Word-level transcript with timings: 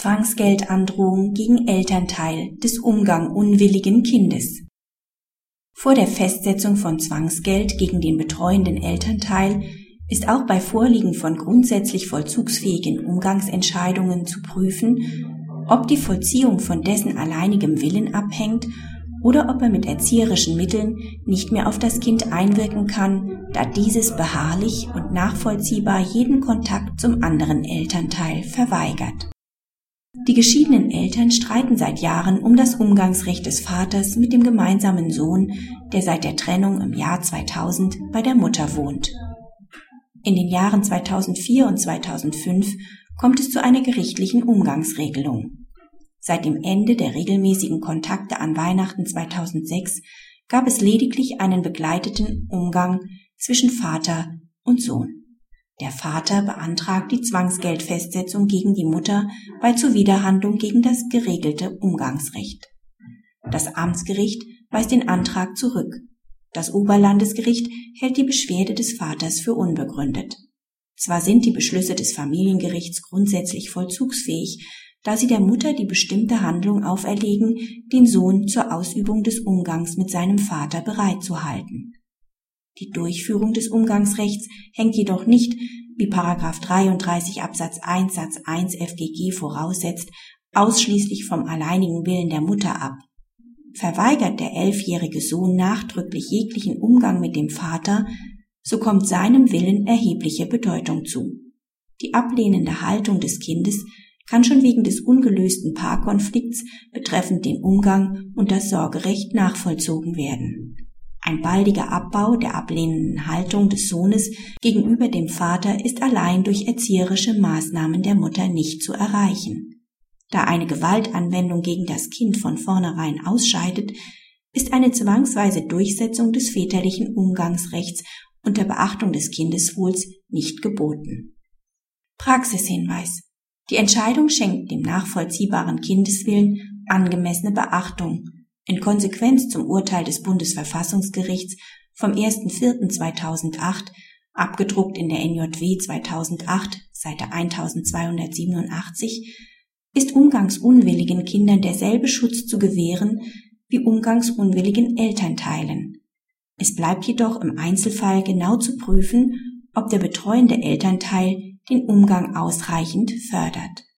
Zwangsgeldandrohung 0.00 1.34
gegen 1.34 1.68
Elternteil 1.68 2.56
des 2.64 2.78
umgangunwilligen 2.78 4.02
Kindes. 4.02 4.62
Vor 5.74 5.94
der 5.94 6.06
Festsetzung 6.06 6.76
von 6.76 6.98
Zwangsgeld 6.98 7.76
gegen 7.76 8.00
den 8.00 8.16
betreuenden 8.16 8.78
Elternteil 8.78 9.62
ist 10.08 10.26
auch 10.26 10.46
bei 10.46 10.58
Vorliegen 10.58 11.12
von 11.12 11.36
grundsätzlich 11.36 12.06
vollzugsfähigen 12.06 13.04
Umgangsentscheidungen 13.04 14.24
zu 14.24 14.40
prüfen, 14.40 14.96
ob 15.68 15.86
die 15.86 15.98
Vollziehung 15.98 16.60
von 16.60 16.80
dessen 16.80 17.18
alleinigem 17.18 17.82
Willen 17.82 18.14
abhängt 18.14 18.68
oder 19.22 19.54
ob 19.54 19.60
er 19.60 19.68
mit 19.68 19.84
erzieherischen 19.84 20.56
Mitteln 20.56 20.96
nicht 21.26 21.52
mehr 21.52 21.68
auf 21.68 21.78
das 21.78 22.00
Kind 22.00 22.32
einwirken 22.32 22.86
kann, 22.86 23.48
da 23.52 23.66
dieses 23.66 24.16
beharrlich 24.16 24.88
und 24.94 25.12
nachvollziehbar 25.12 26.00
jeden 26.00 26.40
Kontakt 26.40 26.98
zum 26.98 27.22
anderen 27.22 27.64
Elternteil 27.64 28.44
verweigert. 28.44 29.30
Die 30.26 30.34
geschiedenen 30.34 30.90
Eltern 30.90 31.30
streiten 31.30 31.76
seit 31.76 32.00
Jahren 32.00 32.40
um 32.40 32.56
das 32.56 32.74
Umgangsrecht 32.74 33.46
des 33.46 33.60
Vaters 33.60 34.16
mit 34.16 34.32
dem 34.32 34.42
gemeinsamen 34.42 35.10
Sohn, 35.10 35.52
der 35.92 36.02
seit 36.02 36.24
der 36.24 36.34
Trennung 36.34 36.80
im 36.80 36.92
Jahr 36.94 37.22
2000 37.22 38.10
bei 38.10 38.20
der 38.20 38.34
Mutter 38.34 38.74
wohnt. 38.74 39.12
In 40.24 40.34
den 40.34 40.48
Jahren 40.48 40.82
2004 40.82 41.66
und 41.66 41.78
2005 41.78 42.74
kommt 43.18 43.38
es 43.38 43.50
zu 43.50 43.62
einer 43.62 43.82
gerichtlichen 43.82 44.42
Umgangsregelung. 44.42 45.66
Seit 46.18 46.44
dem 46.44 46.62
Ende 46.62 46.96
der 46.96 47.14
regelmäßigen 47.14 47.80
Kontakte 47.80 48.40
an 48.40 48.56
Weihnachten 48.56 49.06
2006 49.06 50.02
gab 50.48 50.66
es 50.66 50.80
lediglich 50.80 51.40
einen 51.40 51.62
begleiteten 51.62 52.48
Umgang 52.50 53.00
zwischen 53.38 53.70
Vater 53.70 54.34
und 54.64 54.82
Sohn. 54.82 55.19
Der 55.80 55.90
Vater 55.90 56.42
beantragt 56.42 57.10
die 57.10 57.22
Zwangsgeldfestsetzung 57.22 58.46
gegen 58.46 58.74
die 58.74 58.84
Mutter 58.84 59.28
bei 59.62 59.72
Zuwiderhandlung 59.72 60.58
gegen 60.58 60.82
das 60.82 61.04
geregelte 61.10 61.70
Umgangsrecht. 61.80 62.68
Das 63.50 63.74
Amtsgericht 63.74 64.42
weist 64.70 64.90
den 64.90 65.08
Antrag 65.08 65.56
zurück. 65.56 65.94
Das 66.52 66.74
Oberlandesgericht 66.74 67.68
hält 67.98 68.18
die 68.18 68.24
Beschwerde 68.24 68.74
des 68.74 68.92
Vaters 68.98 69.40
für 69.40 69.54
unbegründet. 69.54 70.36
Zwar 70.96 71.22
sind 71.22 71.46
die 71.46 71.52
Beschlüsse 71.52 71.94
des 71.94 72.12
Familiengerichts 72.12 73.00
grundsätzlich 73.00 73.70
vollzugsfähig, 73.70 74.66
da 75.02 75.16
sie 75.16 75.28
der 75.28 75.40
Mutter 75.40 75.72
die 75.72 75.86
bestimmte 75.86 76.42
Handlung 76.42 76.84
auferlegen, 76.84 77.56
den 77.90 78.06
Sohn 78.06 78.46
zur 78.46 78.70
Ausübung 78.74 79.22
des 79.22 79.40
Umgangs 79.40 79.96
mit 79.96 80.10
seinem 80.10 80.36
Vater 80.36 80.82
bereitzuhalten. 80.82 81.94
Die 82.80 82.88
Durchführung 82.90 83.52
des 83.52 83.68
Umgangsrechts 83.68 84.48
hängt 84.72 84.96
jedoch 84.96 85.26
nicht, 85.26 85.54
wie 85.96 86.06
Paragraph 86.06 86.60
33 86.60 87.42
Absatz 87.42 87.78
1 87.82 88.14
Satz 88.14 88.38
1 88.44 88.74
FGG 88.74 89.32
voraussetzt, 89.32 90.08
ausschließlich 90.54 91.26
vom 91.26 91.44
alleinigen 91.44 92.06
Willen 92.06 92.30
der 92.30 92.40
Mutter 92.40 92.80
ab. 92.80 92.94
Verweigert 93.74 94.40
der 94.40 94.54
elfjährige 94.54 95.20
Sohn 95.20 95.56
nachdrücklich 95.56 96.28
jeglichen 96.30 96.78
Umgang 96.78 97.20
mit 97.20 97.36
dem 97.36 97.50
Vater, 97.50 98.06
so 98.62 98.78
kommt 98.78 99.06
seinem 99.06 99.52
Willen 99.52 99.86
erhebliche 99.86 100.46
Bedeutung 100.46 101.04
zu. 101.04 101.38
Die 102.00 102.14
ablehnende 102.14 102.80
Haltung 102.80 103.20
des 103.20 103.38
Kindes 103.40 103.84
kann 104.26 104.42
schon 104.42 104.62
wegen 104.62 104.84
des 104.84 105.00
ungelösten 105.00 105.74
Paarkonflikts 105.74 106.64
betreffend 106.92 107.44
den 107.44 107.62
Umgang 107.62 108.32
und 108.36 108.50
das 108.50 108.70
Sorgerecht 108.70 109.34
nachvollzogen 109.34 110.16
werden. 110.16 110.69
Ein 111.22 111.42
baldiger 111.42 111.92
Abbau 111.92 112.36
der 112.36 112.54
ablehnenden 112.54 113.26
Haltung 113.26 113.68
des 113.68 113.88
Sohnes 113.88 114.30
gegenüber 114.62 115.08
dem 115.08 115.28
Vater 115.28 115.84
ist 115.84 116.02
allein 116.02 116.44
durch 116.44 116.66
erzieherische 116.66 117.38
Maßnahmen 117.38 118.02
der 118.02 118.14
Mutter 118.14 118.48
nicht 118.48 118.82
zu 118.82 118.94
erreichen. 118.94 119.84
Da 120.30 120.44
eine 120.44 120.66
Gewaltanwendung 120.66 121.60
gegen 121.60 121.86
das 121.86 122.08
Kind 122.08 122.38
von 122.38 122.56
vornherein 122.56 123.20
ausscheidet, 123.26 123.92
ist 124.52 124.72
eine 124.72 124.92
zwangsweise 124.92 125.66
Durchsetzung 125.66 126.32
des 126.32 126.50
väterlichen 126.50 127.14
Umgangsrechts 127.14 128.02
unter 128.42 128.64
Beachtung 128.64 129.12
des 129.12 129.30
Kindeswohls 129.30 130.06
nicht 130.28 130.62
geboten. 130.62 131.36
Praxishinweis. 132.18 133.22
Die 133.70 133.76
Entscheidung 133.76 134.28
schenkt 134.28 134.70
dem 134.70 134.80
nachvollziehbaren 134.80 135.80
Kindeswillen 135.80 136.84
angemessene 136.88 137.52
Beachtung 137.52 138.24
in 138.70 138.80
Konsequenz 138.80 139.48
zum 139.48 139.66
Urteil 139.66 140.04
des 140.04 140.22
Bundesverfassungsgerichts 140.22 141.56
vom 141.92 142.12
1.4.2008, 142.12 143.90
abgedruckt 144.32 144.96
in 144.96 145.08
der 145.08 145.24
NJW 145.24 145.76
2008, 145.76 146.78
Seite 146.92 147.32
1287, 147.32 149.36
ist 149.92 150.12
umgangsunwilligen 150.12 151.24
Kindern 151.24 151.60
derselbe 151.60 152.06
Schutz 152.06 152.46
zu 152.46 152.60
gewähren 152.60 153.22
wie 153.66 153.80
umgangsunwilligen 153.80 154.96
Elternteilen. 154.96 156.04
Es 156.56 156.76
bleibt 156.76 157.06
jedoch 157.06 157.40
im 157.40 157.58
Einzelfall 157.58 158.22
genau 158.22 158.56
zu 158.56 158.76
prüfen, 158.76 159.66
ob 159.74 159.88
der 159.88 159.98
betreuende 159.98 160.62
Elternteil 160.62 161.58
den 161.68 161.86
Umgang 161.86 162.36
ausreichend 162.36 163.10
fördert. 163.30 163.84